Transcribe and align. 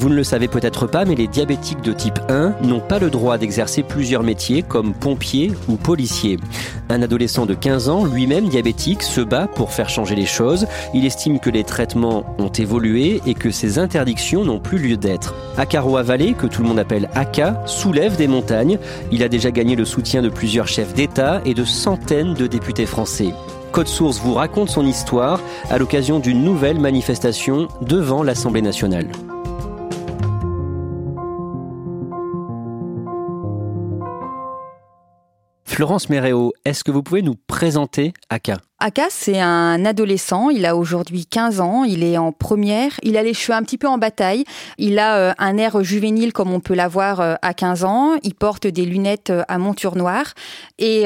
Vous 0.00 0.08
ne 0.08 0.14
le 0.14 0.24
savez 0.24 0.48
peut-être 0.48 0.86
pas, 0.86 1.04
mais 1.04 1.14
les 1.14 1.26
diabétiques 1.26 1.82
de 1.82 1.92
type 1.92 2.20
1 2.30 2.54
n'ont 2.62 2.80
pas 2.80 2.98
le 2.98 3.10
droit 3.10 3.36
d'exercer 3.36 3.82
plusieurs 3.82 4.22
métiers 4.22 4.62
comme 4.62 4.94
pompier 4.94 5.52
ou 5.68 5.76
policier. 5.76 6.38
Un 6.88 7.02
adolescent 7.02 7.44
de 7.44 7.52
15 7.52 7.90
ans, 7.90 8.06
lui-même 8.06 8.48
diabétique, 8.48 9.02
se 9.02 9.20
bat 9.20 9.46
pour 9.46 9.72
faire 9.72 9.90
changer 9.90 10.14
les 10.14 10.24
choses. 10.24 10.66
Il 10.94 11.04
estime 11.04 11.38
que 11.38 11.50
les 11.50 11.64
traitements 11.64 12.24
ont 12.38 12.48
évolué 12.48 13.20
et 13.26 13.34
que 13.34 13.50
ces 13.50 13.78
interdictions 13.78 14.42
n'ont 14.42 14.58
plus 14.58 14.78
lieu 14.78 14.96
d'être. 14.96 15.34
Akaroa 15.58 16.02
Valley, 16.02 16.32
que 16.32 16.46
tout 16.46 16.62
le 16.62 16.68
monde 16.68 16.78
appelle 16.78 17.10
Aka, 17.14 17.62
soulève 17.66 18.16
des 18.16 18.26
montagnes. 18.26 18.78
Il 19.12 19.22
a 19.22 19.28
déjà 19.28 19.50
gagné 19.50 19.76
le 19.76 19.84
soutien 19.84 20.22
de 20.22 20.30
plusieurs 20.30 20.66
chefs 20.66 20.94
d'État 20.94 21.42
et 21.44 21.52
de 21.52 21.64
centaines 21.64 22.32
de 22.32 22.46
députés 22.46 22.86
français. 22.86 23.34
Code 23.70 23.86
Source 23.86 24.18
vous 24.18 24.32
raconte 24.32 24.70
son 24.70 24.86
histoire 24.86 25.42
à 25.68 25.76
l'occasion 25.76 26.20
d'une 26.20 26.42
nouvelle 26.42 26.80
manifestation 26.80 27.68
devant 27.82 28.22
l'Assemblée 28.22 28.62
nationale. 28.62 29.10
Florence 35.70 36.08
Méréo, 36.08 36.52
est-ce 36.64 36.82
que 36.82 36.90
vous 36.90 37.04
pouvez 37.04 37.22
nous 37.22 37.36
présenter 37.46 38.12
Aka? 38.28 38.56
Aka, 38.80 39.04
c'est 39.08 39.40
un 39.40 39.84
adolescent, 39.84 40.50
il 40.50 40.66
a 40.66 40.74
aujourd'hui 40.74 41.26
15 41.26 41.60
ans, 41.60 41.84
il 41.84 42.02
est 42.02 42.18
en 42.18 42.32
première, 42.32 42.98
il 43.04 43.16
a 43.16 43.22
les 43.22 43.34
cheveux 43.34 43.56
un 43.56 43.62
petit 43.62 43.78
peu 43.78 43.86
en 43.86 43.96
bataille, 43.96 44.44
il 44.78 44.98
a 44.98 45.16
euh, 45.16 45.32
un 45.38 45.56
air 45.58 45.82
juvénile 45.84 46.32
comme 46.32 46.52
on 46.52 46.58
peut 46.58 46.74
l'avoir 46.74 47.20
euh, 47.20 47.34
à 47.40 47.54
15 47.54 47.84
ans, 47.84 48.16
il 48.24 48.34
porte 48.34 48.66
des 48.66 48.84
lunettes 48.84 49.30
euh, 49.30 49.44
à 49.46 49.58
monture 49.58 49.94
noire. 49.94 50.34
Et 50.80 51.04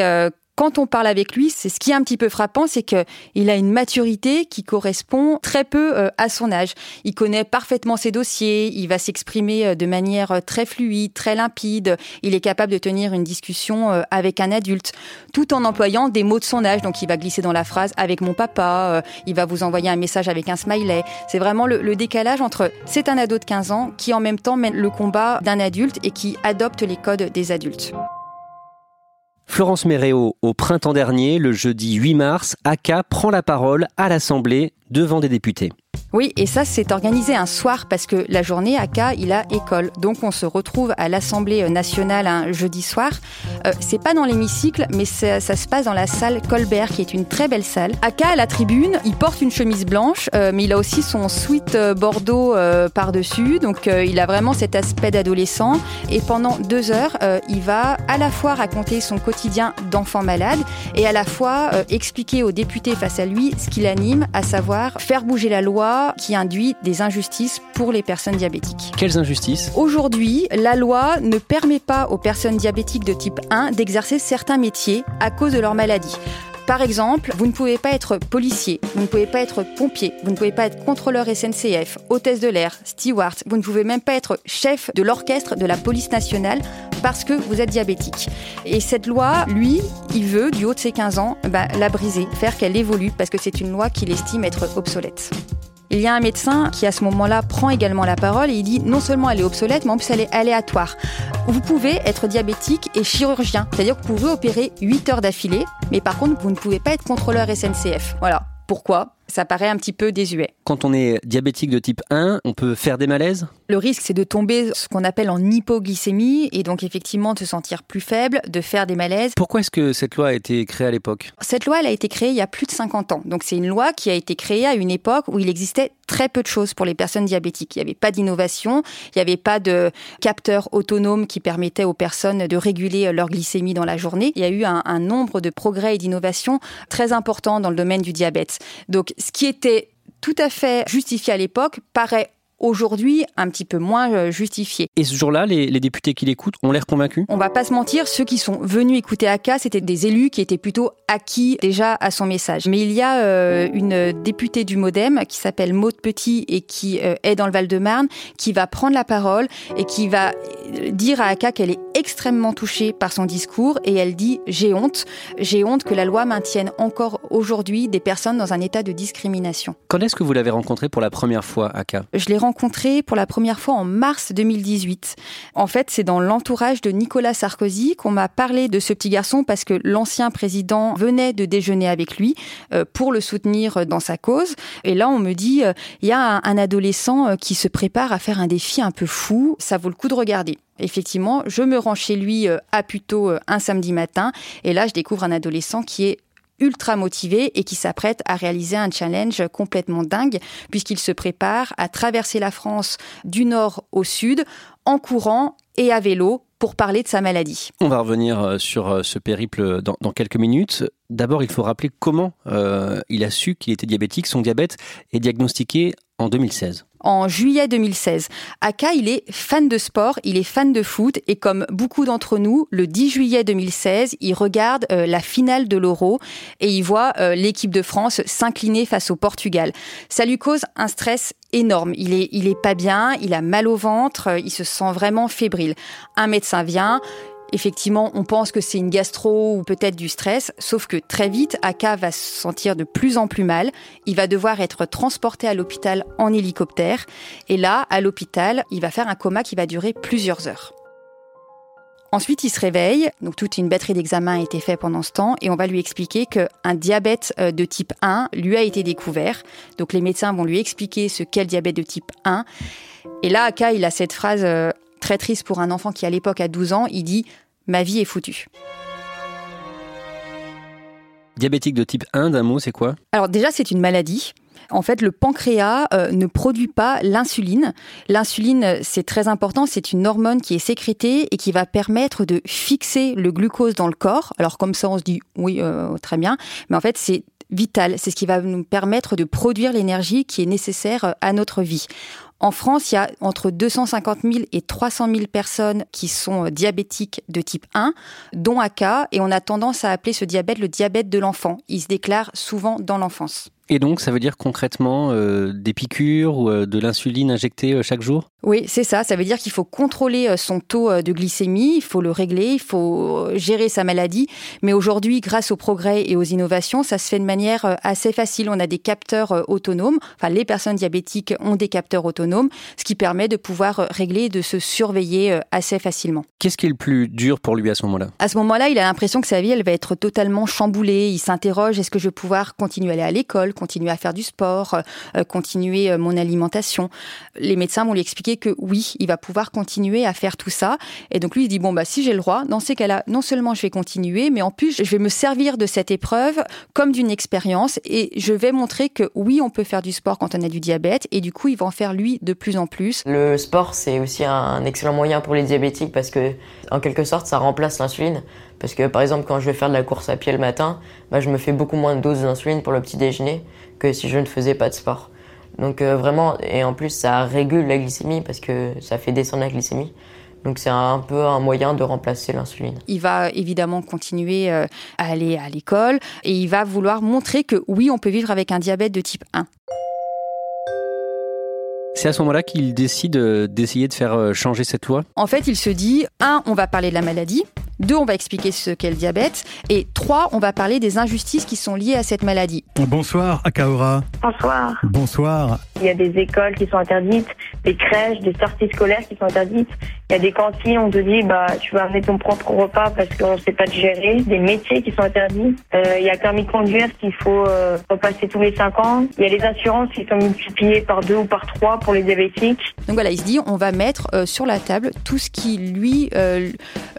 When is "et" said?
26.02-26.10, 36.36-36.46, 56.12-56.20, 60.94-61.06, 88.64-88.80, 98.48-98.54, 102.94-103.04, 116.52-116.62, 135.94-135.98, 144.96-145.04, 156.48-156.62, 159.76-159.84, 163.84-163.94, 184.84-184.94, 194.64-194.72, 197.58-197.64, 205.76-205.92, 221.28-221.36, 226.60-226.68, 247.48-247.56, 255.40-255.48, 263.22-263.28, 281.30-281.36, 294.52-294.60, 299.12-299.20, 303.70-303.78, 316.06-316.14, 324.24-324.28, 341.10-341.20, 347.84-348.10, 351.10-351.20, 366.40-366.64, 376.22-376.32, 389.68-389.86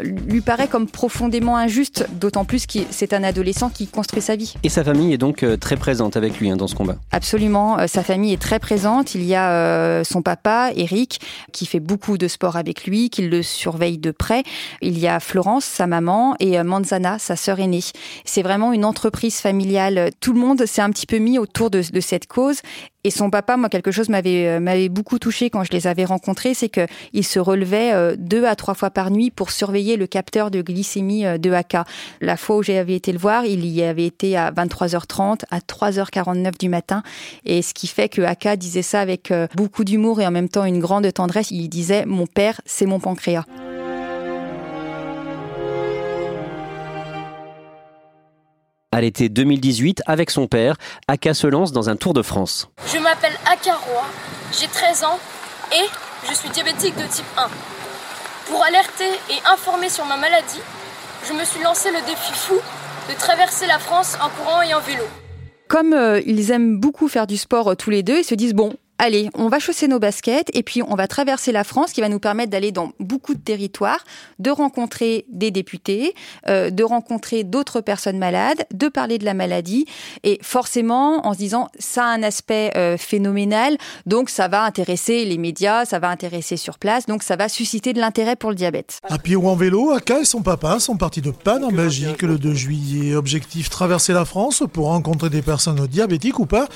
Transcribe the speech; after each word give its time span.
lui 0.01 0.41
paraît 0.41 0.67
comme 0.67 0.87
profondément 0.87 1.57
injuste, 1.57 2.07
d'autant 2.19 2.45
plus 2.45 2.67
que 2.67 2.79
c'est 2.91 3.13
un 3.13 3.23
adolescent 3.23 3.71
qui 3.71 3.87
construit 3.87 4.21
sa 4.21 4.35
vie. 4.35 4.53
Et 4.61 4.69
sa 4.69 4.83
famille 4.83 5.11
est 5.11 5.17
donc 5.17 5.43
très 5.59 5.75
présente 5.75 6.17
avec 6.17 6.39
lui 6.39 6.51
hein, 6.51 6.55
dans 6.55 6.67
ce 6.67 6.75
combat. 6.75 6.97
Absolument, 7.11 7.87
sa 7.87 8.03
famille 8.03 8.33
est 8.33 8.41
très 8.41 8.59
présente. 8.59 8.74
Il 9.13 9.23
y 9.23 9.35
a 9.35 10.03
son 10.03 10.21
papa, 10.21 10.71
Eric, 10.75 11.21
qui 11.53 11.65
fait 11.65 11.79
beaucoup 11.79 12.17
de 12.17 12.27
sport 12.27 12.57
avec 12.57 12.85
lui 12.85 13.09
qu'il 13.09 13.29
le 13.29 13.41
surveille 13.41 13.97
de 13.97 14.11
près. 14.11 14.43
Il 14.81 14.99
y 14.99 15.07
a 15.07 15.19
Florence, 15.19 15.65
sa 15.65 15.87
maman, 15.87 16.35
et 16.39 16.59
euh, 16.59 16.63
Manzana, 16.63 17.17
sa 17.19 17.35
sœur 17.35 17.59
aînée. 17.59 17.83
C'est 18.25 18.41
vraiment 18.41 18.73
une 18.73 18.85
entreprise 18.85 19.37
familiale. 19.37 20.09
Tout 20.19 20.33
le 20.33 20.39
monde 20.39 20.65
s'est 20.65 20.81
un 20.81 20.89
petit 20.89 21.05
peu 21.05 21.17
mis 21.17 21.39
autour 21.39 21.69
de, 21.69 21.81
cette 22.01 22.27
cause. 22.27 22.61
Et 23.05 23.11
son 23.11 23.29
papa, 23.29 23.55
moi, 23.55 23.69
quelque 23.69 23.91
chose 23.91 24.09
m'avait 24.09 24.47
euh, 24.47 24.59
m'avait 24.59 24.89
beaucoup 24.89 25.19
touché 25.19 25.51
quand 25.51 25.63
je 25.63 25.71
les 25.71 25.85
avais 25.85 26.05
rencontrés, 26.05 26.55
c'est 26.55 26.69
que 26.69 26.87
il 27.13 27.23
se 27.23 27.37
relevait 27.37 27.93
euh, 27.93 28.15
deux 28.17 28.45
à 28.45 28.55
trois 28.55 28.73
fois 28.73 28.89
par 28.89 29.11
nuit 29.11 29.29
pour 29.29 29.51
surveiller 29.51 29.95
le 29.95 30.07
capteur 30.07 30.49
de 30.49 30.63
glycémie 30.63 31.23
de 31.37 31.51
AK. 31.51 31.77
La 32.19 32.35
fois 32.35 32.57
où 32.57 32.63
j'avais 32.63 32.95
été 32.95 33.11
le 33.11 33.19
voir, 33.19 33.45
il 33.45 33.63
y 33.67 33.83
avait 33.83 34.07
été 34.07 34.35
à 34.35 34.49
23h30, 34.49 35.43
à 35.51 35.59
3h49 35.59 36.57
du 36.57 36.67
matin, 36.67 37.03
et 37.45 37.61
ce 37.61 37.75
qui 37.75 37.85
fait 37.85 38.09
que 38.09 38.23
AK 38.23 38.57
disait 38.57 38.81
ça 38.81 39.01
avec 39.01 39.31
beaucoup 39.55 39.83
d'humour 39.83 40.19
et 40.19 40.25
en 40.25 40.31
même 40.31 40.49
temps 40.49 40.65
une 40.65 40.79
grande 40.79 41.13
tendresse. 41.13 41.51
Il 41.51 41.69
disait 41.69 42.07
"Mon 42.07 42.25
père, 42.25 42.59
c'est 42.65 42.87
mon 42.87 42.99
pancréas. 42.99 43.45
À 48.95 49.01
l'été 49.01 49.27
2018, 49.27 50.03
avec 50.05 50.31
son 50.31 50.47
père, 50.47 50.77
Aka 51.09 51.33
se 51.33 51.47
lance 51.47 51.73
dans 51.73 51.89
un 51.89 51.97
tour 51.97 52.13
de 52.13 52.21
France. 52.21 52.69
Je 52.93 52.97
m'appelle 52.97 53.33
Aka 53.45 53.75
Roy, 53.75 54.05
j'ai 54.57 54.67
13 54.67 55.03
ans 55.03 55.19
et 55.73 55.85
je 56.29 56.33
suis 56.33 56.47
diabétique 56.47 56.95
de 56.95 57.03
type 57.03 57.25
1. 57.37 57.49
Pour 58.49 58.63
alerter 58.63 59.09
et 59.29 59.51
informer 59.51 59.89
sur 59.89 60.05
ma 60.05 60.15
maladie, 60.15 60.61
je 61.27 61.33
me 61.33 61.43
suis 61.43 61.61
lancé 61.61 61.89
le 61.91 61.99
défi 62.07 62.31
fou 62.35 62.53
de 63.09 63.19
traverser 63.19 63.67
la 63.67 63.79
France 63.79 64.15
en 64.23 64.29
courant 64.29 64.61
et 64.61 64.73
en 64.73 64.79
vélo. 64.79 65.03
Comme 65.67 65.91
euh, 65.91 66.21
ils 66.25 66.51
aiment 66.51 66.79
beaucoup 66.79 67.09
faire 67.09 67.27
du 67.27 67.35
sport 67.35 67.71
euh, 67.71 67.75
tous 67.75 67.89
les 67.89 68.01
deux, 68.01 68.19
ils 68.19 68.23
se 68.23 68.35
disent 68.35 68.53
bon, 68.53 68.75
allez, 68.97 69.29
on 69.33 69.49
va 69.49 69.59
chausser 69.59 69.87
nos 69.87 69.99
baskets 69.99 70.49
et 70.53 70.63
puis 70.63 70.81
on 70.83 70.95
va 70.95 71.07
traverser 71.07 71.51
la 71.51 71.63
France 71.63 71.91
qui 71.91 72.01
va 72.01 72.09
nous 72.09 72.19
permettre 72.19 72.51
d'aller 72.51 72.71
dans 72.71 72.91
beaucoup 72.99 73.33
de 73.33 73.39
territoires, 73.39 74.03
de 74.39 74.49
rencontrer 74.49 75.25
des 75.29 75.51
députés, 75.51 76.13
euh, 76.47 76.69
de 76.69 76.83
rencontrer 76.83 77.43
d'autres 77.43 77.81
personnes 77.81 78.17
malades, 78.17 78.65
de 78.73 78.87
parler 78.87 79.17
de 79.17 79.25
la 79.25 79.33
maladie 79.33 79.85
et 80.23 80.39
forcément 80.41 81.25
en 81.27 81.33
se 81.33 81.37
disant 81.37 81.67
ça 81.77 82.05
a 82.05 82.07
un 82.07 82.23
aspect 82.23 82.71
euh, 82.75 82.97
phénoménal, 82.97 83.77
donc 84.05 84.29
ça 84.29 84.47
va 84.47 84.63
intéresser 84.63 85.25
les 85.25 85.37
médias, 85.37 85.85
ça 85.85 85.99
va 85.99 86.09
intéresser 86.09 86.57
sur 86.57 86.79
place, 86.79 87.05
donc 87.05 87.23
ça 87.23 87.35
va 87.35 87.49
susciter 87.49 87.93
de 87.93 87.99
l'intérêt 87.99 88.35
pour 88.35 88.49
le 88.49 88.55
diabète. 88.55 88.99
À 89.03 89.17
pied 89.17 89.35
ou 89.35 89.47
en 89.47 89.55
vélo, 89.55 89.91
Aka 89.91 90.21
et 90.21 90.25
son 90.25 90.41
papa 90.41 90.79
sont 90.79 90.97
partis 90.97 91.21
de 91.21 91.31
Panne 91.31 91.63
en 91.63 91.71
Belgique 91.71 92.21
le 92.21 92.37
2 92.37 92.53
juillet. 92.53 93.15
Objectif 93.15 93.69
traverser 93.69 94.13
la 94.13 94.25
France 94.25 94.63
pour 94.71 94.87
rencontrer 94.87 95.29
des 95.29 95.41
personnes 95.41 95.85
diabétiques 95.87 96.39
ou 96.39 96.45
pas. 96.45 96.67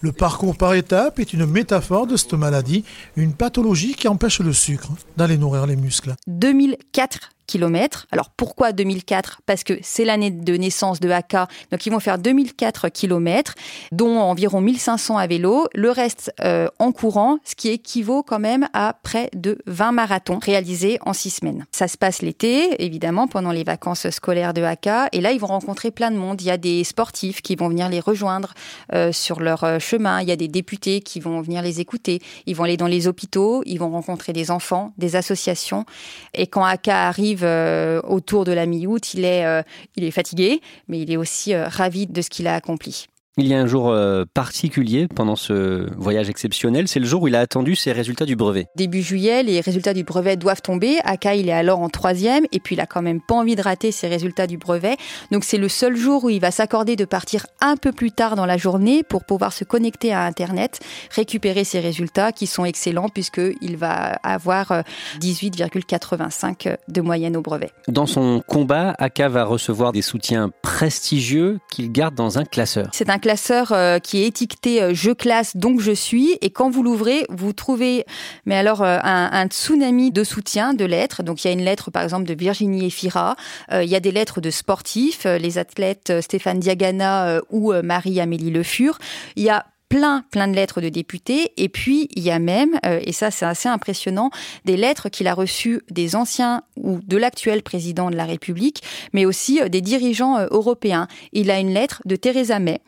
Le 0.00 0.12
parcours 0.12 0.56
par 0.56 0.74
étapes 0.74 1.18
est 1.18 1.32
une 1.32 1.46
métaphore 1.68 2.06
de 2.06 2.16
cette 2.16 2.32
maladie, 2.32 2.82
une 3.14 3.34
pathologie 3.34 3.94
qui 3.94 4.08
empêche 4.08 4.40
le 4.40 4.54
sucre 4.54 4.88
d'aller 5.18 5.36
nourrir 5.36 5.66
les 5.66 5.76
muscles. 5.76 6.14
2004 6.26 7.28
kilomètres. 7.48 8.06
Alors 8.12 8.30
pourquoi 8.30 8.70
2004 8.70 9.40
Parce 9.46 9.64
que 9.64 9.72
c'est 9.82 10.04
l'année 10.04 10.30
de 10.30 10.54
naissance 10.54 11.00
de 11.00 11.10
AK, 11.10 11.34
donc 11.72 11.84
ils 11.86 11.90
vont 11.90 11.98
faire 11.98 12.18
2004 12.18 12.90
kilomètres, 12.90 13.54
dont 13.90 14.18
environ 14.18 14.60
1500 14.60 15.16
à 15.16 15.26
vélo, 15.26 15.66
le 15.74 15.90
reste 15.90 16.32
euh, 16.44 16.68
en 16.78 16.92
courant, 16.92 17.38
ce 17.44 17.56
qui 17.56 17.70
équivaut 17.70 18.22
quand 18.22 18.38
même 18.38 18.68
à 18.74 18.94
près 19.02 19.30
de 19.34 19.58
20 19.66 19.92
marathons 19.92 20.38
réalisés 20.38 20.98
en 21.04 21.12
six 21.12 21.30
semaines. 21.30 21.66
Ça 21.72 21.88
se 21.88 21.96
passe 21.96 22.22
l'été, 22.22 22.84
évidemment, 22.84 23.26
pendant 23.26 23.50
les 23.50 23.64
vacances 23.64 24.08
scolaires 24.10 24.54
de 24.54 24.62
AK, 24.62 25.10
et 25.12 25.20
là 25.20 25.32
ils 25.32 25.40
vont 25.40 25.46
rencontrer 25.48 25.90
plein 25.90 26.10
de 26.10 26.16
monde. 26.16 26.40
Il 26.42 26.46
y 26.46 26.50
a 26.50 26.58
des 26.58 26.84
sportifs 26.84 27.40
qui 27.40 27.56
vont 27.56 27.68
venir 27.68 27.88
les 27.88 28.00
rejoindre 28.00 28.52
euh, 28.92 29.10
sur 29.10 29.40
leur 29.40 29.64
euh, 29.64 29.78
chemin, 29.78 30.20
il 30.20 30.28
y 30.28 30.32
a 30.32 30.36
des 30.36 30.48
députés 30.48 31.00
qui 31.00 31.18
vont 31.18 31.40
venir 31.40 31.62
les 31.62 31.80
écouter, 31.80 32.20
ils 32.46 32.54
vont 32.54 32.64
aller 32.64 32.76
dans 32.76 32.86
les 32.86 33.08
hôpitaux, 33.08 33.62
ils 33.64 33.78
vont 33.78 33.90
rencontrer 33.90 34.34
des 34.34 34.50
enfants, 34.50 34.92
des 34.98 35.16
associations, 35.16 35.86
et 36.34 36.46
quand 36.46 36.64
AK 36.64 36.88
arrive 36.88 37.37
euh, 37.42 38.00
autour 38.02 38.44
de 38.44 38.52
la 38.52 38.66
mi-août, 38.66 39.14
il 39.14 39.24
est, 39.24 39.44
euh, 39.44 39.62
il 39.96 40.04
est 40.04 40.10
fatigué, 40.10 40.60
mais 40.88 41.00
il 41.00 41.10
est 41.10 41.16
aussi 41.16 41.54
euh, 41.54 41.68
ravi 41.68 42.06
de 42.06 42.22
ce 42.22 42.30
qu'il 42.30 42.46
a 42.46 42.54
accompli. 42.54 43.06
Il 43.40 43.46
y 43.46 43.54
a 43.54 43.60
un 43.60 43.68
jour 43.68 43.90
euh, 43.90 44.24
particulier 44.34 45.06
pendant 45.06 45.36
ce 45.36 45.86
voyage 45.96 46.28
exceptionnel, 46.28 46.88
c'est 46.88 46.98
le 46.98 47.06
jour 47.06 47.22
où 47.22 47.28
il 47.28 47.36
a 47.36 47.40
attendu 47.40 47.76
ses 47.76 47.92
résultats 47.92 48.24
du 48.24 48.34
brevet. 48.34 48.66
Début 48.74 49.00
juillet, 49.00 49.44
les 49.44 49.60
résultats 49.60 49.94
du 49.94 50.02
brevet 50.02 50.36
doivent 50.36 50.60
tomber. 50.60 50.96
Aka, 51.04 51.36
il 51.36 51.48
est 51.48 51.52
alors 51.52 51.78
en 51.78 51.88
troisième, 51.88 52.46
et 52.50 52.58
puis 52.58 52.74
il 52.74 52.80
a 52.80 52.86
quand 52.86 53.00
même 53.00 53.20
pas 53.20 53.36
envie 53.36 53.54
de 53.54 53.62
rater 53.62 53.92
ses 53.92 54.08
résultats 54.08 54.48
du 54.48 54.58
brevet. 54.58 54.96
Donc 55.30 55.44
c'est 55.44 55.56
le 55.56 55.68
seul 55.68 55.96
jour 55.96 56.24
où 56.24 56.30
il 56.30 56.40
va 56.40 56.50
s'accorder 56.50 56.96
de 56.96 57.04
partir 57.04 57.46
un 57.60 57.76
peu 57.76 57.92
plus 57.92 58.10
tard 58.10 58.34
dans 58.34 58.44
la 58.44 58.56
journée 58.56 59.04
pour 59.04 59.24
pouvoir 59.24 59.52
se 59.52 59.62
connecter 59.62 60.12
à 60.12 60.24
Internet, 60.24 60.80
récupérer 61.14 61.62
ses 61.62 61.78
résultats 61.78 62.32
qui 62.32 62.48
sont 62.48 62.64
excellents 62.64 63.08
puisqu'il 63.08 63.76
va 63.76 64.18
avoir 64.24 64.72
euh, 64.72 64.82
18,85 65.20 66.76
de 66.88 67.00
moyenne 67.00 67.36
au 67.36 67.42
brevet. 67.42 67.70
Dans 67.86 68.06
son 68.06 68.42
combat, 68.44 68.96
Aka 68.98 69.28
va 69.28 69.44
recevoir 69.44 69.92
des 69.92 70.02
soutiens 70.02 70.50
prestigieux 70.62 71.60
qu'il 71.70 71.92
garde 71.92 72.16
dans 72.16 72.40
un 72.40 72.44
classeur. 72.44 72.88
C'est 72.90 73.10
un 73.10 73.18
classeur 73.18 73.27
euh, 73.72 73.98
qui 73.98 74.22
est 74.22 74.26
étiqueté 74.26 74.82
euh, 74.82 74.94
je 74.94 75.10
classe 75.10 75.56
donc 75.56 75.80
je 75.80 75.92
suis. 75.92 76.38
Et 76.40 76.50
quand 76.50 76.70
vous 76.70 76.82
l'ouvrez 76.82 77.26
vous 77.28 77.52
trouvez 77.52 78.04
mais 78.46 78.56
alors 78.56 78.82
euh, 78.82 78.98
un, 79.02 79.30
un 79.32 79.46
tsunami 79.46 80.10
de 80.10 80.24
soutien 80.24 80.74
de 80.74 80.84
lettres. 80.84 81.22
Donc 81.22 81.44
il 81.44 81.48
y 81.48 81.50
a 81.50 81.52
une 81.52 81.64
lettre 81.64 81.90
par 81.90 82.02
exemple 82.02 82.24
de 82.24 82.34
Virginie 82.34 82.86
Efira. 82.86 83.36
Il 83.72 83.88
y 83.88 83.96
a 83.96 84.00
des 84.00 84.12
lettres 84.12 84.40
de 84.40 84.50
sportifs 84.50 85.24
les 85.24 85.58
athlètes 85.58 86.12
Stéphane 86.20 86.58
Diagana 86.58 87.40
ou 87.50 87.72
Marie-Amélie 87.72 88.50
Le 88.50 88.62
Fur. 88.62 88.98
Il 89.36 89.42
y 89.42 89.50
a 89.50 89.66
plein, 89.88 90.24
plein 90.30 90.48
de 90.48 90.54
lettres 90.54 90.80
de 90.80 90.88
députés. 90.88 91.52
Et 91.56 91.68
puis, 91.68 92.08
il 92.14 92.22
y 92.22 92.30
a 92.30 92.38
même, 92.38 92.78
euh, 92.84 93.00
et 93.02 93.12
ça 93.12 93.30
c'est 93.30 93.46
assez 93.46 93.68
impressionnant, 93.68 94.30
des 94.64 94.76
lettres 94.76 95.08
qu'il 95.08 95.26
a 95.26 95.34
reçues 95.34 95.80
des 95.90 96.16
anciens 96.16 96.62
ou 96.76 97.00
de 97.06 97.16
l'actuel 97.16 97.62
président 97.62 98.10
de 98.10 98.16
la 98.16 98.24
République, 98.24 98.82
mais 99.12 99.24
aussi 99.24 99.60
euh, 99.60 99.68
des 99.68 99.80
dirigeants 99.80 100.38
euh, 100.38 100.46
européens. 100.50 101.08
Il 101.32 101.50
a 101.50 101.58
une 101.58 101.72
lettre 101.72 102.02
de 102.04 102.16
Theresa 102.16 102.58
May 102.58 102.80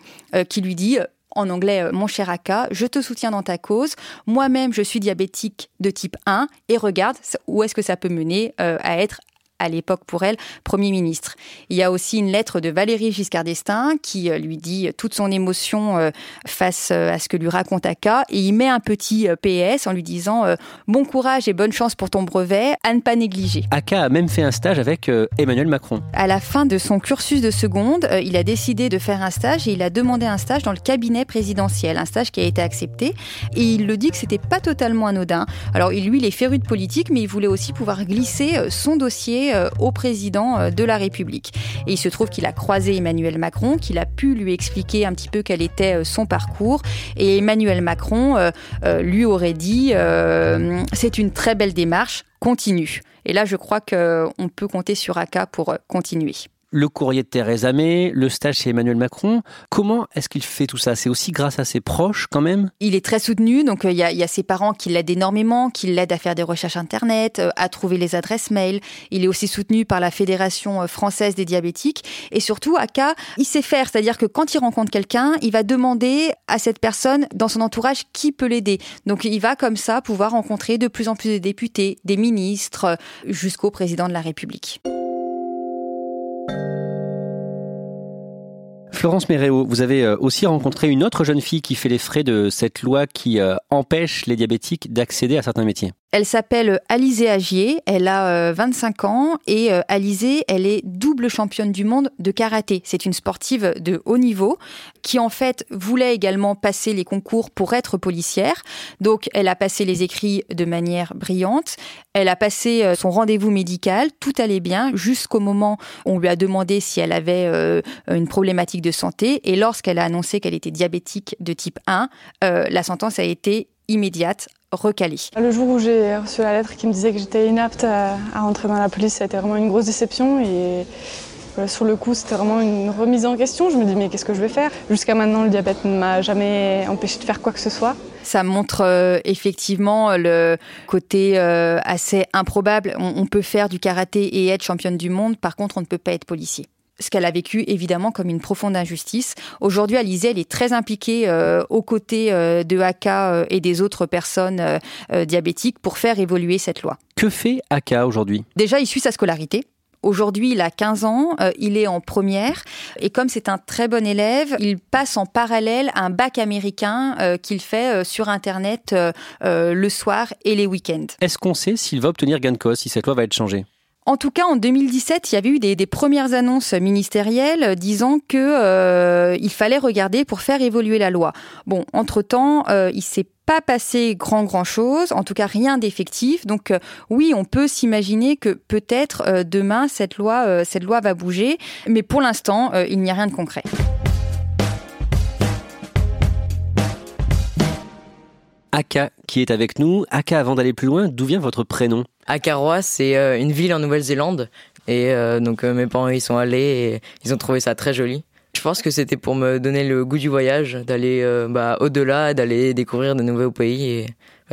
qui 0.48 0.60
lui 0.60 0.74
dit... 0.74 0.98
en 1.36 1.48
anglais, 1.48 1.92
mon 1.92 2.06
cher 2.08 2.28
Aka, 2.28 2.66
je 2.72 2.86
te 2.86 3.00
soutiens 3.00 3.30
dans 3.30 3.42
ta 3.42 3.56
cause. 3.56 3.94
Moi-même, 4.26 4.72
je 4.72 4.82
suis 4.82 4.98
diabétique 4.98 5.70
de 5.78 5.90
type 5.90 6.16
1 6.26 6.48
et 6.68 6.76
regarde 6.76 7.16
où 7.46 7.62
est-ce 7.62 7.74
que 7.74 7.82
ça 7.82 7.96
peut 7.96 8.08
mener 8.08 8.52
à 8.58 8.98
être 8.98 9.20
à 9.60 9.68
l'époque 9.68 10.00
pour 10.06 10.24
elle, 10.24 10.36
Premier 10.64 10.90
ministre. 10.90 11.36
Il 11.68 11.76
y 11.76 11.82
a 11.82 11.92
aussi 11.92 12.18
une 12.18 12.32
lettre 12.32 12.58
de 12.58 12.70
Valérie 12.70 13.12
Giscard 13.12 13.44
d'Estaing 13.44 13.96
qui 14.02 14.30
euh, 14.30 14.38
lui 14.38 14.56
dit 14.56 14.90
toute 14.96 15.14
son 15.14 15.30
émotion 15.30 15.98
euh, 15.98 16.10
face 16.46 16.88
euh, 16.90 17.12
à 17.12 17.18
ce 17.18 17.28
que 17.28 17.36
lui 17.36 17.48
raconte 17.48 17.86
Aka 17.86 18.24
et 18.28 18.40
il 18.40 18.52
met 18.52 18.68
un 18.68 18.80
petit 18.80 19.28
euh, 19.28 19.36
PS 19.36 19.86
en 19.86 19.92
lui 19.92 20.02
disant 20.02 20.44
euh, 20.44 20.56
bon 20.88 21.04
courage 21.04 21.46
et 21.48 21.52
bonne 21.52 21.72
chance 21.72 21.94
pour 21.94 22.10
ton 22.10 22.22
brevet, 22.22 22.74
à 22.82 22.94
ne 22.94 23.00
pas 23.00 23.16
négliger. 23.16 23.64
Aka 23.70 24.04
a 24.04 24.08
même 24.08 24.28
fait 24.28 24.42
un 24.42 24.50
stage 24.50 24.78
avec 24.78 25.08
euh, 25.08 25.26
Emmanuel 25.38 25.66
Macron. 25.66 26.02
À 26.12 26.26
la 26.26 26.40
fin 26.40 26.66
de 26.66 26.78
son 26.78 26.98
cursus 26.98 27.40
de 27.40 27.50
seconde, 27.50 28.06
euh, 28.06 28.20
il 28.20 28.36
a 28.36 28.42
décidé 28.42 28.88
de 28.88 28.98
faire 28.98 29.22
un 29.22 29.30
stage 29.30 29.68
et 29.68 29.72
il 29.72 29.82
a 29.82 29.90
demandé 29.90 30.26
un 30.26 30.38
stage 30.38 30.62
dans 30.62 30.72
le 30.72 30.78
cabinet 30.78 31.24
présidentiel, 31.24 31.98
un 31.98 32.04
stage 32.04 32.30
qui 32.30 32.40
a 32.40 32.44
été 32.44 32.62
accepté. 32.62 33.14
Et 33.54 33.62
il 33.62 33.86
le 33.86 33.96
dit 33.96 34.10
que 34.10 34.16
c'était 34.16 34.38
pas 34.38 34.60
totalement 34.60 35.06
anodin. 35.06 35.46
Alors 35.74 35.90
lui, 35.90 36.18
il 36.18 36.24
est 36.24 36.30
féru 36.30 36.58
de 36.58 36.66
politique, 36.66 37.10
mais 37.10 37.20
il 37.20 37.26
voulait 37.26 37.46
aussi 37.46 37.72
pouvoir 37.72 38.04
glisser 38.04 38.56
euh, 38.56 38.70
son 38.70 38.96
dossier 38.96 39.49
euh, 39.54 39.68
au 39.78 39.92
président 39.92 40.58
euh, 40.58 40.70
de 40.70 40.84
la 40.84 40.96
République. 40.96 41.52
Et 41.86 41.92
il 41.92 41.96
se 41.96 42.08
trouve 42.08 42.28
qu'il 42.28 42.46
a 42.46 42.52
croisé 42.52 42.96
Emmanuel 42.96 43.38
Macron, 43.38 43.76
qu'il 43.76 43.98
a 43.98 44.06
pu 44.06 44.34
lui 44.34 44.52
expliquer 44.52 45.06
un 45.06 45.12
petit 45.12 45.28
peu 45.28 45.42
quel 45.42 45.62
était 45.62 45.96
euh, 45.96 46.04
son 46.04 46.26
parcours. 46.26 46.82
Et 47.16 47.38
Emmanuel 47.38 47.82
Macron 47.82 48.50
lui 49.00 49.24
aurait 49.24 49.52
dit 49.52 49.92
c'est 50.92 51.18
une 51.18 51.30
très 51.30 51.54
belle 51.54 51.74
démarche, 51.74 52.24
continue. 52.38 53.02
Et 53.24 53.32
là, 53.32 53.44
je 53.44 53.56
crois 53.56 53.80
qu'on 53.80 54.48
peut 54.54 54.68
compter 54.68 54.94
sur 54.94 55.18
Aka 55.18 55.46
pour 55.46 55.74
continuer. 55.88 56.34
Le 56.72 56.88
courrier 56.88 57.24
de 57.24 57.28
Theresa 57.28 57.72
May, 57.72 58.12
le 58.14 58.28
stage 58.28 58.58
chez 58.58 58.70
Emmanuel 58.70 58.94
Macron. 58.94 59.42
Comment 59.70 60.06
est-ce 60.14 60.28
qu'il 60.28 60.44
fait 60.44 60.68
tout 60.68 60.76
ça? 60.76 60.94
C'est 60.94 61.08
aussi 61.08 61.32
grâce 61.32 61.58
à 61.58 61.64
ses 61.64 61.80
proches 61.80 62.28
quand 62.30 62.40
même? 62.40 62.70
Il 62.78 62.94
est 62.94 63.04
très 63.04 63.18
soutenu, 63.18 63.64
donc 63.64 63.84
euh, 63.84 63.90
il 63.90 63.96
y, 63.96 64.02
a, 64.04 64.28
ses 64.28 64.44
parents 64.44 64.72
qui 64.72 64.88
l'aident 64.88 65.10
énormément, 65.10 65.70
qui 65.70 65.88
l'aident 65.88 66.12
à 66.12 66.18
faire 66.18 66.36
des 66.36 66.44
recherches 66.44 66.76
internet, 66.76 67.40
euh, 67.40 67.50
à 67.56 67.68
trouver 67.68 67.98
les 67.98 68.14
adresses 68.14 68.52
mail. 68.52 68.80
Il 69.10 69.24
est 69.24 69.26
aussi 69.26 69.48
soutenu 69.48 69.84
par 69.84 69.98
la 69.98 70.12
Fédération 70.12 70.82
euh, 70.82 70.86
française 70.86 71.34
des 71.34 71.44
diabétiques. 71.44 72.04
Et 72.30 72.38
surtout, 72.38 72.76
Aka, 72.78 73.16
il 73.36 73.44
sait 73.44 73.62
faire, 73.62 73.88
c'est-à-dire 73.90 74.16
que 74.16 74.26
quand 74.26 74.54
il 74.54 74.58
rencontre 74.58 74.92
quelqu'un, 74.92 75.32
il 75.42 75.50
va 75.50 75.64
demander 75.64 76.30
à 76.46 76.60
cette 76.60 76.78
personne 76.78 77.26
dans 77.34 77.48
son 77.48 77.62
entourage 77.62 78.02
qui 78.12 78.30
peut 78.30 78.46
l'aider. 78.46 78.78
Donc 79.06 79.24
il 79.24 79.40
va 79.40 79.56
comme 79.56 79.76
ça 79.76 80.02
pouvoir 80.02 80.30
rencontrer 80.30 80.78
de 80.78 80.86
plus 80.86 81.08
en 81.08 81.16
plus 81.16 81.30
de 81.30 81.38
députés, 81.38 81.98
des 82.04 82.16
ministres, 82.16 82.96
jusqu'au 83.26 83.72
président 83.72 84.06
de 84.06 84.12
la 84.12 84.20
République. 84.20 84.80
Florence 89.00 89.30
Méréo, 89.30 89.64
vous 89.64 89.80
avez 89.80 90.04
euh, 90.04 90.18
aussi 90.20 90.44
rencontré 90.44 90.90
une 90.90 91.02
autre 91.02 91.24
jeune 91.24 91.40
fille 91.40 91.62
qui 91.62 91.74
fait 91.74 91.88
les 91.88 91.96
frais 91.96 92.22
de 92.22 92.50
cette 92.50 92.82
loi 92.82 93.06
qui 93.06 93.40
euh, 93.40 93.56
empêche 93.70 94.26
les 94.26 94.36
diabétiques 94.36 94.92
d'accéder 94.92 95.38
à 95.38 95.42
certains 95.42 95.64
métiers. 95.64 95.92
Elle 96.12 96.26
s'appelle 96.26 96.80
Alizée 96.88 97.30
Agier, 97.30 97.80
elle 97.86 98.08
a 98.08 98.26
euh, 98.26 98.52
25 98.52 99.04
ans 99.04 99.38
et 99.46 99.72
euh, 99.72 99.80
Alizée, 99.88 100.44
elle 100.48 100.66
est 100.66 100.82
double 100.84 101.28
championne 101.28 101.72
du 101.72 101.84
monde 101.84 102.10
de 102.18 102.30
karaté. 102.30 102.82
C'est 102.84 103.04
une 103.04 103.12
sportive 103.12 103.74
de 103.78 104.02
haut 104.04 104.18
niveau 104.18 104.58
qui 105.02 105.18
en 105.18 105.28
fait 105.28 105.64
voulait 105.70 106.14
également 106.14 106.54
passer 106.54 106.92
les 106.92 107.04
concours 107.04 107.50
pour 107.50 107.74
être 107.74 107.96
policière. 107.96 108.62
Donc 109.00 109.28
elle 109.34 109.48
a 109.48 109.56
passé 109.56 109.84
les 109.84 110.02
écrits 110.02 110.42
de 110.50 110.64
manière 110.64 111.14
brillante. 111.14 111.76
Elle 112.12 112.28
a 112.28 112.36
passé 112.36 112.82
euh, 112.82 112.94
son 112.94 113.10
rendez-vous 113.10 113.50
médical, 113.50 114.08
tout 114.18 114.32
allait 114.38 114.60
bien 114.60 114.90
jusqu'au 114.94 115.40
moment 115.40 115.78
où 116.06 116.12
on 116.12 116.18
lui 116.18 116.28
a 116.28 116.36
demandé 116.36 116.80
si 116.80 117.00
elle 117.00 117.12
avait 117.12 117.46
euh, 117.46 117.82
une 118.08 118.28
problématique 118.28 118.82
de 118.82 118.90
santé 118.90 119.40
et 119.50 119.56
lorsqu'elle 119.56 119.98
a 119.98 120.04
annoncé 120.04 120.40
qu'elle 120.40 120.54
était 120.54 120.70
diabétique 120.70 121.36
de 121.40 121.52
type 121.52 121.78
1, 121.86 122.08
euh, 122.42 122.64
la 122.68 122.82
sentence 122.82 123.18
a 123.18 123.22
été 123.24 123.68
immédiate, 123.88 124.48
recalée. 124.72 125.16
Le 125.36 125.50
jour 125.50 125.68
où 125.68 125.78
j'ai 125.78 126.16
reçu 126.16 126.42
la 126.42 126.52
lettre 126.52 126.76
qui 126.76 126.86
me 126.86 126.92
disait 126.92 127.12
que 127.12 127.18
j'étais 127.18 127.48
inapte 127.48 127.84
à, 127.84 128.16
à 128.34 128.40
rentrer 128.40 128.68
dans 128.68 128.78
la 128.78 128.88
police, 128.88 129.14
ça 129.14 129.24
a 129.24 129.26
été 129.26 129.36
vraiment 129.36 129.56
une 129.56 129.68
grosse 129.68 129.86
déception 129.86 130.40
et 130.40 130.86
sur 131.66 131.84
le 131.84 131.96
coup, 131.96 132.14
c'était 132.14 132.36
vraiment 132.36 132.60
une 132.60 132.90
remise 132.90 133.26
en 133.26 133.36
question. 133.36 133.70
Je 133.70 133.76
me 133.76 133.84
dis 133.84 133.94
mais 133.94 134.08
qu'est-ce 134.08 134.24
que 134.24 134.34
je 134.34 134.40
vais 134.40 134.48
faire? 134.48 134.70
Jusqu'à 134.88 135.14
maintenant, 135.14 135.42
le 135.42 135.50
diabète 135.50 135.84
ne 135.84 135.98
m'a 135.98 136.22
jamais 136.22 136.86
empêché 136.88 137.18
de 137.18 137.24
faire 137.24 137.40
quoi 137.40 137.52
que 137.52 137.60
ce 137.60 137.70
soit. 137.70 137.96
Ça 138.22 138.42
montre 138.42 138.82
euh, 138.82 139.18
effectivement 139.24 140.16
le 140.16 140.56
côté 140.86 141.38
euh, 141.38 141.78
assez 141.84 142.24
improbable. 142.32 142.94
On, 142.98 143.14
on 143.16 143.26
peut 143.26 143.42
faire 143.42 143.68
du 143.68 143.78
karaté 143.78 144.24
et 144.24 144.48
être 144.48 144.62
championne 144.62 144.96
du 144.96 145.10
monde, 145.10 145.36
par 145.36 145.56
contre, 145.56 145.78
on 145.78 145.80
ne 145.80 145.86
peut 145.86 145.98
pas 145.98 146.12
être 146.12 146.24
policier. 146.24 146.66
Ce 147.00 147.10
qu'elle 147.10 147.24
a 147.24 147.30
vécu 147.30 147.64
évidemment 147.66 148.12
comme 148.12 148.28
une 148.28 148.40
profonde 148.40 148.76
injustice. 148.76 149.34
Aujourd'hui, 149.60 149.96
Alizée, 149.96 150.30
elle 150.30 150.38
est 150.38 150.48
très 150.48 150.72
impliquée 150.72 151.28
euh, 151.28 151.64
aux 151.70 151.82
côtés 151.82 152.32
euh, 152.32 152.62
de 152.62 152.78
Aka 152.78 153.32
euh, 153.32 153.44
et 153.50 153.60
des 153.60 153.80
autres 153.80 154.06
personnes 154.06 154.80
diabétiques 155.26 155.78
pour 155.78 155.98
faire 155.98 156.18
évoluer 156.18 156.58
cette 156.58 156.82
loi. 156.82 156.98
Que 157.16 157.30
fait 157.30 157.60
Aka 157.70 158.06
aujourd'hui? 158.06 158.44
Déjà, 158.56 158.80
il 158.80 158.86
suit 158.86 159.00
sa 159.00 159.12
scolarité. 159.12 159.64
Aujourd'hui, 160.02 160.52
il 160.52 160.60
a 160.60 160.70
15 160.70 161.04
ans, 161.04 161.36
il 161.58 161.76
est 161.76 161.86
en 161.86 162.00
première 162.00 162.62
et 162.98 163.10
comme 163.10 163.28
c'est 163.28 163.50
un 163.50 163.58
très 163.58 163.86
bon 163.86 164.06
élève, 164.06 164.56
il 164.58 164.78
passe 164.78 165.18
en 165.18 165.26
parallèle 165.26 165.90
un 165.94 166.08
bac 166.08 166.38
américain 166.38 167.36
qu'il 167.42 167.60
fait 167.60 168.02
sur 168.04 168.30
Internet 168.30 168.94
le 169.42 169.88
soir 169.88 170.32
et 170.44 170.54
les 170.54 170.66
week-ends. 170.66 171.06
Est-ce 171.20 171.36
qu'on 171.36 171.54
sait 171.54 171.76
s'il 171.76 172.00
va 172.00 172.08
obtenir 172.08 172.40
gain 172.40 172.52
de 172.52 172.58
cause, 172.58 172.78
si 172.78 172.88
cette 172.88 173.06
loi 173.06 173.14
va 173.14 173.24
être 173.24 173.34
changée? 173.34 173.66
En 174.10 174.16
tout 174.16 174.32
cas, 174.32 174.42
en 174.44 174.56
2017, 174.56 175.30
il 175.30 175.34
y 175.36 175.38
avait 175.38 175.48
eu 175.50 175.58
des, 175.60 175.86
premières 175.86 176.34
annonces 176.34 176.72
ministérielles 176.72 177.76
disant 177.76 178.18
que 178.18 178.38
euh, 178.38 179.36
il 179.40 179.50
fallait 179.50 179.78
regarder 179.78 180.24
pour 180.24 180.40
faire 180.40 180.60
évoluer 180.60 180.98
la 180.98 181.10
loi. 181.10 181.32
Bon, 181.68 181.84
entre-temps, 181.92 182.64
euh, 182.68 182.90
il 182.92 183.02
s'est 183.02 183.26
pas 183.46 183.60
passé 183.60 184.16
grand 184.16 184.42
grand 184.42 184.64
chose, 184.64 185.12
en 185.12 185.22
tout 185.22 185.34
cas 185.34 185.46
rien 185.46 185.78
d'effectif. 185.78 186.44
Donc 186.44 186.72
euh, 186.72 186.80
oui, 187.08 187.34
on 187.36 187.44
peut 187.44 187.68
s'imaginer 187.68 188.36
que 188.36 188.48
peut-être 188.50 189.44
demain 189.44 189.86
cette 189.86 190.16
loi 190.16 190.64
cette 190.64 190.82
loi 190.82 190.98
va 191.00 191.14
bouger, 191.14 191.58
mais 191.86 192.02
pour 192.02 192.20
l'instant, 192.20 192.72
il 192.88 193.00
n'y 193.00 193.12
a 193.12 193.14
rien 193.14 193.28
de 193.28 193.32
concret. 193.32 193.62
Aka 198.80 199.10
qui 199.26 199.42
est 199.42 199.50
avec 199.50 199.78
nous. 199.78 200.06
Aka, 200.10 200.40
avant 200.40 200.54
d'aller 200.54 200.72
plus 200.72 200.86
loin, 200.86 201.08
d'où 201.08 201.26
vient 201.26 201.38
votre 201.38 201.64
prénom 201.64 202.04
Akaroa, 202.26 202.80
c'est 202.80 203.14
euh, 203.16 203.38
une 203.38 203.52
ville 203.52 203.74
en 203.74 203.78
Nouvelle-Zélande. 203.78 204.48
Et 204.88 205.12
euh, 205.12 205.38
donc 205.38 205.64
euh, 205.64 205.74
mes 205.74 205.86
parents 205.86 206.08
y 206.08 206.20
sont 206.20 206.38
allés 206.38 206.58
et 206.58 207.00
ils 207.24 207.34
ont 207.34 207.36
trouvé 207.36 207.60
ça 207.60 207.74
très 207.74 207.92
joli. 207.92 208.24
Je 208.56 208.62
pense 208.62 208.80
que 208.80 208.90
c'était 208.90 209.18
pour 209.18 209.34
me 209.34 209.60
donner 209.60 209.84
le 209.84 210.04
goût 210.06 210.16
du 210.16 210.28
voyage, 210.28 210.74
d'aller 210.86 211.24
bah, 211.50 211.76
au-delà, 211.80 212.34
d'aller 212.34 212.74
découvrir 212.74 213.14
de 213.14 213.22
nouveaux 213.22 213.52
pays. 213.52 214.06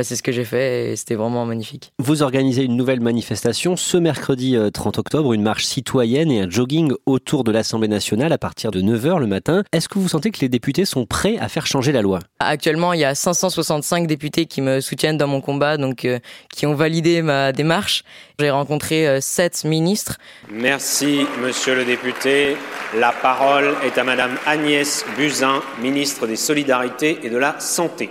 C'est 0.03 0.15
ce 0.15 0.23
que 0.23 0.31
j'ai 0.31 0.45
fait 0.45 0.91
et 0.91 0.95
c'était 0.95 1.15
vraiment 1.15 1.45
magnifique. 1.45 1.91
Vous 1.99 2.23
organisez 2.23 2.63
une 2.63 2.75
nouvelle 2.75 3.01
manifestation 3.01 3.75
ce 3.75 3.97
mercredi 3.97 4.57
30 4.73 4.97
octobre, 4.97 5.33
une 5.33 5.41
marche 5.41 5.65
citoyenne 5.65 6.31
et 6.31 6.41
un 6.41 6.49
jogging 6.49 6.93
autour 7.05 7.43
de 7.43 7.51
l'Assemblée 7.51 7.87
nationale 7.87 8.33
à 8.33 8.37
partir 8.37 8.71
de 8.71 8.81
9h 8.81 9.19
le 9.19 9.27
matin. 9.27 9.63
Est-ce 9.71 9.89
que 9.89 9.99
vous 9.99 10.09
sentez 10.09 10.31
que 10.31 10.39
les 10.41 10.49
députés 10.49 10.85
sont 10.85 11.05
prêts 11.05 11.37
à 11.39 11.49
faire 11.49 11.65
changer 11.65 11.91
la 11.91 12.01
loi? 12.01 12.19
Actuellement, 12.39 12.93
il 12.93 12.99
y 12.99 13.05
a 13.05 13.15
565 13.15 14.07
députés 14.07 14.45
qui 14.45 14.61
me 14.61 14.81
soutiennent 14.81 15.17
dans 15.17 15.27
mon 15.27 15.41
combat, 15.41 15.77
donc 15.77 16.07
qui 16.53 16.65
ont 16.65 16.75
validé 16.75 17.21
ma 17.21 17.51
démarche. 17.51 18.03
J'ai 18.39 18.49
rencontré 18.51 19.19
sept 19.21 19.63
ministres. 19.65 20.17
Merci, 20.51 21.25
monsieur 21.43 21.75
le 21.75 21.85
député. 21.85 22.55
La 22.97 23.11
parole 23.11 23.73
est 23.83 23.97
à 23.97 24.03
madame 24.03 24.37
Agnès 24.45 25.05
Buzyn, 25.17 25.61
ministre 25.81 26.27
des 26.27 26.35
Solidarités 26.35 27.19
et 27.23 27.29
de 27.29 27.37
la 27.37 27.59
Santé. 27.59 28.09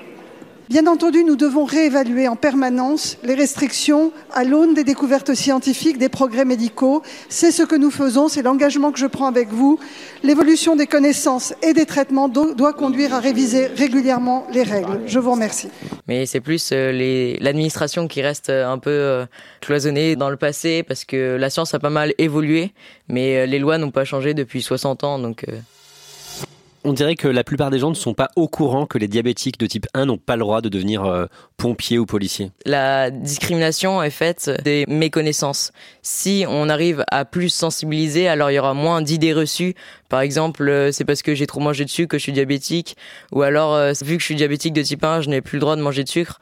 Bien 0.69 0.89
entendu, 0.89 1.23
nous 1.23 1.37
devons 1.37 1.65
réévaluer 1.65 2.27
en 2.27 2.35
permanence 2.35 3.19
les 3.23 3.35
restrictions 3.35 4.11
à 4.35 4.43
l'aune 4.43 4.75
des 4.75 4.83
découvertes 4.83 5.33
scientifiques, 5.33 5.97
des 5.97 6.09
progrès 6.09 6.45
médicaux. 6.45 7.05
C'est 7.29 7.53
ce 7.53 7.63
que 7.63 7.77
nous 7.77 7.93
faisons, 7.93 8.27
c'est 8.27 8.43
l'engagement 8.43 8.91
que 8.91 8.99
je 8.99 9.07
prends 9.07 9.27
avec 9.27 9.51
vous. 9.51 9.79
L'évolution 10.25 10.75
des 10.75 10.89
connaissances 10.89 11.55
et 11.63 11.73
des 11.73 11.87
traitements 11.87 12.29
doit 12.29 12.73
conduire 12.73 13.15
à 13.15 13.21
réviser 13.21 13.69
régulièrement 13.69 14.45
les 14.53 14.65
règles. 14.65 15.03
Je 15.07 15.21
vous 15.21 15.31
remercie. 15.31 15.69
Mais 16.09 16.27
c'est 16.27 16.41
plus 16.41 16.71
euh, 16.73 17.37
l'administration 17.39 18.09
qui 18.09 18.21
reste 18.21 18.51
euh, 18.51 18.69
un 18.69 18.79
peu 18.79 18.91
euh, 18.91 19.27
cloisonnée 19.61 20.17
dans 20.17 20.31
le 20.31 20.37
passé 20.37 20.83
parce 20.83 21.05
que 21.05 21.37
la 21.37 21.49
science 21.49 21.75
a 21.75 21.79
pas 21.79 21.91
mal 21.91 22.13
évolué, 22.19 22.73
mais 23.09 23.47
les 23.47 23.61
lois 23.61 23.79
n'ont 23.79 23.93
pas 23.93 24.05
changé 24.05 24.35
depuis 24.35 24.63
60 24.63 25.05
ans. 25.05 25.21
Donc 25.21 25.45
on 26.87 26.93
dirait 26.93 27.17
que 27.17 27.27
la 27.27 27.43
plupart 27.43 27.71
des 27.71 27.81
gens 27.81 27.91
ne 27.91 27.97
sont 27.97 28.15
pas 28.15 28.31
au 28.37 28.47
courant 28.47 28.87
que 28.87 28.97
les 28.97 29.09
diabétiques 29.09 29.59
de 29.59 29.67
type 29.67 29.87
1 29.93 30.07
n'ont 30.07 30.19
pas 30.19 30.37
le 30.37 30.41
droit 30.41 30.61
de 30.61 30.69
devenir 30.69 31.05
euh, 31.05 31.27
pompiers 31.57 31.99
ou 31.99 32.07
policiers. 32.07 32.53
La 32.65 33.11
discrimination 33.11 34.03
est 34.05 34.11
faite 34.11 34.51
des 34.63 34.85
méconnaissances. 34.87 35.73
Si 36.03 36.45
on 36.49 36.69
arrive 36.69 37.05
à 37.11 37.25
plus 37.25 37.49
sensibiliser, 37.49 38.29
alors 38.29 38.53
il 38.53 38.55
y 38.55 38.59
aura 38.61 38.73
moins 38.73 39.03
d'idées 39.03 39.33
reçues. 39.33 39.75
Par 40.09 40.21
exemple, 40.21 40.69
euh, 40.69 40.93
c'est 40.93 41.05
parce 41.05 41.23
que 41.23 41.35
j'ai 41.35 41.49
trop 41.49 41.59
mangé 41.59 41.85
de 41.85 41.91
sucre 41.91 42.13
que 42.13 42.19
je 42.19 42.23
suis 42.23 42.33
diabétique, 42.33 42.97
ou 43.33 43.43
alors 43.43 43.75
euh, 43.75 43.93
vu 44.05 44.17
que 44.17 44.21
je 44.21 44.27
suis 44.27 44.37
diabétique 44.37 44.73
de 44.73 44.83
type 44.83 45.03
1, 45.03 45.23
je 45.23 45.29
n'ai 45.29 45.41
plus 45.41 45.57
le 45.57 45.63
droit 45.63 45.75
de 45.75 45.83
manger 45.83 46.05
de 46.05 46.09
sucre 46.09 46.39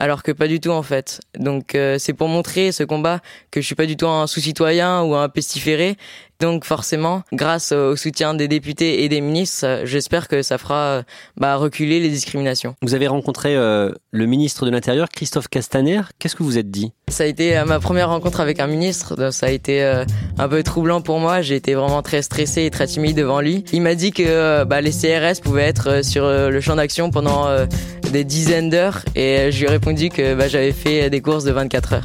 alors 0.00 0.24
que 0.24 0.32
pas 0.32 0.48
du 0.48 0.58
tout 0.58 0.70
en 0.70 0.82
fait. 0.82 1.20
Donc 1.38 1.78
c'est 1.98 2.14
pour 2.14 2.26
montrer 2.26 2.72
ce 2.72 2.82
combat 2.82 3.20
que 3.52 3.60
je 3.60 3.66
suis 3.66 3.76
pas 3.76 3.86
du 3.86 3.96
tout 3.96 4.08
un 4.08 4.26
sous-citoyen 4.26 5.02
ou 5.02 5.14
un 5.14 5.28
pestiféré 5.28 5.96
donc 6.40 6.64
forcément, 6.64 7.22
grâce 7.32 7.72
au 7.72 7.96
soutien 7.96 8.34
des 8.34 8.48
députés 8.48 9.04
et 9.04 9.08
des 9.08 9.20
ministres, 9.20 9.82
j'espère 9.84 10.28
que 10.28 10.42
ça 10.42 10.58
fera 10.58 11.02
bah, 11.36 11.56
reculer 11.56 12.00
les 12.00 12.08
discriminations. 12.08 12.74
Vous 12.82 12.94
avez 12.94 13.08
rencontré 13.08 13.54
euh, 13.56 13.92
le 14.10 14.26
ministre 14.26 14.66
de 14.66 14.70
l'Intérieur, 14.70 15.08
Christophe 15.08 15.48
Castaner. 15.48 16.02
Qu'est-ce 16.18 16.36
que 16.36 16.42
vous 16.42 16.58
êtes 16.58 16.70
dit? 16.70 16.92
Ça 17.08 17.24
a 17.24 17.26
été 17.26 17.56
euh, 17.56 17.64
ma 17.64 17.80
première 17.80 18.08
rencontre 18.08 18.40
avec 18.40 18.60
un 18.60 18.66
ministre. 18.66 19.32
ça 19.32 19.46
a 19.46 19.50
été 19.50 19.82
euh, 19.82 20.04
un 20.38 20.48
peu 20.48 20.62
troublant 20.62 21.00
pour 21.00 21.18
moi. 21.18 21.42
J'ai 21.42 21.56
été 21.56 21.74
vraiment 21.74 22.02
très 22.02 22.22
stressé 22.22 22.64
et 22.64 22.70
très 22.70 22.86
timide 22.86 23.16
devant 23.16 23.40
lui. 23.40 23.64
Il 23.72 23.82
m'a 23.82 23.94
dit 23.94 24.12
que 24.12 24.64
bah, 24.64 24.80
les 24.80 24.90
CRS 24.90 25.40
pouvaient 25.42 25.62
être 25.62 26.04
sur 26.04 26.28
le 26.28 26.60
champ 26.60 26.76
d'action 26.76 27.10
pendant 27.10 27.46
des 28.12 28.24
dizaines 28.24 28.70
d'heures 28.70 29.00
et 29.14 29.50
je 29.50 29.58
lui 29.58 29.66
ai 29.66 29.70
répondu 29.70 30.08
que 30.08 30.34
bah, 30.34 30.48
j'avais 30.48 30.72
fait 30.72 31.10
des 31.10 31.20
courses 31.20 31.44
de 31.44 31.52
24 31.52 31.92
heures. 31.94 32.04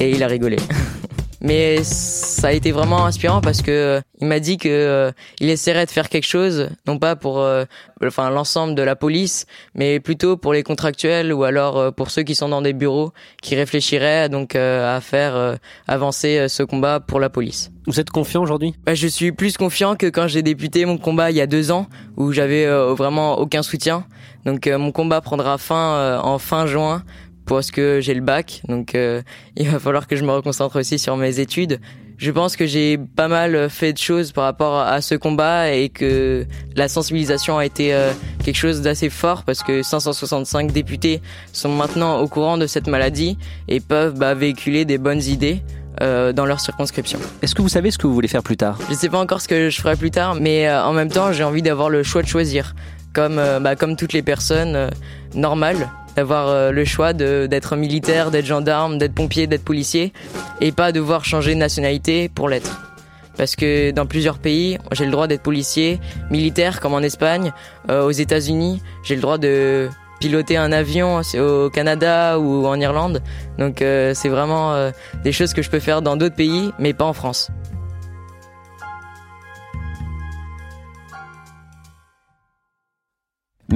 Et 0.00 0.10
il 0.10 0.22
a 0.22 0.26
rigolé. 0.26 0.56
Mais 1.40 1.84
ça 1.84 2.48
a 2.48 2.52
été 2.52 2.72
vraiment 2.72 3.04
inspirant 3.04 3.40
parce 3.40 3.60
que 3.60 3.70
euh, 3.70 4.00
il 4.20 4.26
m'a 4.26 4.40
dit 4.40 4.56
que 4.56 4.68
euh, 4.68 5.12
il 5.40 5.50
essaierait 5.50 5.84
de 5.84 5.90
faire 5.90 6.08
quelque 6.08 6.26
chose, 6.26 6.70
non 6.86 6.98
pas 6.98 7.14
pour 7.14 7.40
euh, 7.40 7.64
enfin 8.04 8.30
l'ensemble 8.30 8.74
de 8.74 8.82
la 8.82 8.96
police, 8.96 9.46
mais 9.74 10.00
plutôt 10.00 10.36
pour 10.36 10.54
les 10.54 10.62
contractuels 10.62 11.32
ou 11.32 11.44
alors 11.44 11.92
pour 11.94 12.10
ceux 12.10 12.22
qui 12.22 12.34
sont 12.34 12.48
dans 12.48 12.62
des 12.62 12.72
bureaux, 12.72 13.12
qui 13.42 13.54
réfléchiraient 13.54 14.28
donc 14.28 14.54
à 14.54 15.00
faire 15.00 15.58
avancer 15.86 16.48
ce 16.48 16.62
combat 16.62 17.00
pour 17.00 17.20
la 17.20 17.30
police. 17.30 17.70
Vous 17.86 18.00
êtes 18.00 18.10
confiant 18.10 18.42
aujourd'hui? 18.42 18.74
Bah, 18.84 18.94
Je 18.94 19.06
suis 19.06 19.32
plus 19.32 19.56
confiant 19.56 19.96
que 19.96 20.06
quand 20.06 20.26
j'ai 20.26 20.42
débuté 20.42 20.84
mon 20.84 20.98
combat 20.98 21.30
il 21.30 21.36
y 21.36 21.40
a 21.40 21.46
deux 21.46 21.70
ans, 21.70 21.86
où 22.16 22.32
j'avais 22.32 22.66
vraiment 22.94 23.38
aucun 23.38 23.62
soutien. 23.62 24.04
Donc 24.44 24.66
mon 24.66 24.92
combat 24.92 25.20
prendra 25.20 25.58
fin 25.58 26.20
en 26.22 26.38
fin 26.38 26.66
juin 26.66 27.02
parce 27.54 27.70
que 27.70 28.00
j'ai 28.00 28.14
le 28.14 28.20
bac, 28.20 28.62
donc 28.68 28.94
euh, 28.94 29.22
il 29.56 29.68
va 29.68 29.78
falloir 29.78 30.06
que 30.06 30.16
je 30.16 30.24
me 30.24 30.32
reconcentre 30.32 30.78
aussi 30.78 30.98
sur 30.98 31.16
mes 31.16 31.40
études. 31.40 31.80
Je 32.18 32.30
pense 32.30 32.56
que 32.56 32.64
j'ai 32.64 32.96
pas 32.96 33.28
mal 33.28 33.68
fait 33.68 33.92
de 33.92 33.98
choses 33.98 34.32
par 34.32 34.44
rapport 34.44 34.78
à 34.78 35.02
ce 35.02 35.14
combat 35.14 35.72
et 35.72 35.90
que 35.90 36.46
la 36.74 36.88
sensibilisation 36.88 37.58
a 37.58 37.66
été 37.66 37.92
euh, 37.92 38.10
quelque 38.42 38.56
chose 38.56 38.80
d'assez 38.80 39.10
fort 39.10 39.42
parce 39.42 39.62
que 39.62 39.82
565 39.82 40.72
députés 40.72 41.20
sont 41.52 41.68
maintenant 41.68 42.20
au 42.20 42.26
courant 42.26 42.56
de 42.56 42.66
cette 42.66 42.86
maladie 42.86 43.36
et 43.68 43.80
peuvent 43.80 44.18
bah, 44.18 44.32
véhiculer 44.32 44.84
des 44.84 44.98
bonnes 44.98 45.22
idées. 45.22 45.62
Euh, 46.02 46.34
dans 46.34 46.44
leur 46.44 46.60
circonscription. 46.60 47.18
Est-ce 47.40 47.54
que 47.54 47.62
vous 47.62 47.70
savez 47.70 47.90
ce 47.90 47.96
que 47.96 48.06
vous 48.06 48.12
voulez 48.12 48.28
faire 48.28 48.42
plus 48.42 48.58
tard? 48.58 48.78
Je 48.90 48.94
sais 48.94 49.08
pas 49.08 49.18
encore 49.18 49.40
ce 49.40 49.48
que 49.48 49.70
je 49.70 49.80
ferai 49.80 49.96
plus 49.96 50.10
tard, 50.10 50.34
mais 50.34 50.70
en 50.70 50.92
même 50.92 51.10
temps 51.10 51.32
j'ai 51.32 51.42
envie 51.42 51.62
d'avoir 51.62 51.88
le 51.88 52.02
choix 52.02 52.20
de 52.20 52.26
choisir, 52.26 52.74
comme 53.14 53.36
bah, 53.36 53.76
comme 53.76 53.96
toutes 53.96 54.12
les 54.12 54.20
personnes 54.20 54.90
normales 55.34 55.88
d'avoir 56.16 56.48
euh, 56.48 56.70
le 56.70 56.84
choix 56.84 57.12
d'être 57.12 57.76
militaire, 57.76 58.30
d'être 58.30 58.46
gendarme, 58.46 58.98
d'être 58.98 59.14
pompier, 59.14 59.46
d'être 59.46 59.64
policier, 59.64 60.12
et 60.60 60.72
pas 60.72 60.92
devoir 60.92 61.24
changer 61.24 61.54
de 61.54 61.60
nationalité 61.60 62.28
pour 62.28 62.48
l'être. 62.48 62.80
Parce 63.36 63.54
que 63.54 63.90
dans 63.90 64.06
plusieurs 64.06 64.38
pays, 64.38 64.78
j'ai 64.92 65.04
le 65.04 65.10
droit 65.10 65.26
d'être 65.26 65.42
policier, 65.42 66.00
militaire, 66.30 66.80
comme 66.80 66.94
en 66.94 67.00
Espagne, 67.00 67.52
euh, 67.90 68.02
aux 68.02 68.12
États-Unis, 68.12 68.82
j'ai 69.04 69.14
le 69.14 69.20
droit 69.20 69.36
de 69.36 69.88
piloter 70.18 70.56
un 70.56 70.72
avion 70.72 71.20
au 71.38 71.68
Canada 71.68 72.38
ou 72.38 72.66
en 72.66 72.80
Irlande. 72.80 73.22
Donc 73.58 73.82
euh, 73.82 74.12
c'est 74.14 74.30
vraiment 74.30 74.90
des 75.22 75.32
choses 75.32 75.52
que 75.52 75.60
je 75.60 75.68
peux 75.68 75.80
faire 75.80 76.00
dans 76.00 76.16
d'autres 76.16 76.34
pays, 76.34 76.72
mais 76.78 76.94
pas 76.94 77.04
en 77.04 77.12
France. 77.12 77.50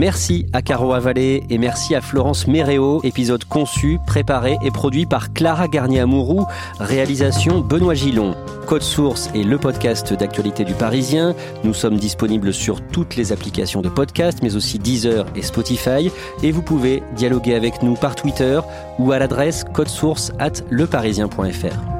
Merci 0.01 0.47
à 0.55 0.63
Caro 0.63 0.95
Avalé 0.95 1.43
et 1.51 1.59
merci 1.59 1.95
à 1.95 2.01
Florence 2.01 2.47
Méréo, 2.47 3.03
épisode 3.05 3.45
conçu, 3.45 3.99
préparé 4.07 4.57
et 4.65 4.71
produit 4.71 5.05
par 5.05 5.35
Clara 5.35 5.69
Garnier-Amouroux, 5.69 6.47
réalisation 6.79 7.61
Benoît 7.61 7.93
Gillon. 7.93 8.35
Code 8.67 8.81
Source 8.81 9.29
est 9.35 9.43
le 9.43 9.59
podcast 9.59 10.15
d'actualité 10.15 10.65
du 10.65 10.73
Parisien. 10.73 11.35
Nous 11.65 11.75
sommes 11.75 11.99
disponibles 11.99 12.55
sur 12.55 12.81
toutes 12.81 13.17
les 13.17 13.31
applications 13.31 13.83
de 13.83 13.91
podcast, 13.91 14.39
mais 14.43 14.57
aussi 14.57 14.79
Deezer 14.79 15.27
et 15.37 15.43
Spotify. 15.43 16.11
Et 16.43 16.51
vous 16.51 16.63
pouvez 16.63 17.03
dialoguer 17.15 17.55
avec 17.55 17.83
nous 17.83 17.93
par 17.93 18.15
Twitter 18.15 18.59
ou 18.99 19.13
à 19.13 19.19
l'adresse 19.19 19.65
codesource 19.65 20.33
at 20.39 20.65
leparisien.fr. 20.71 22.00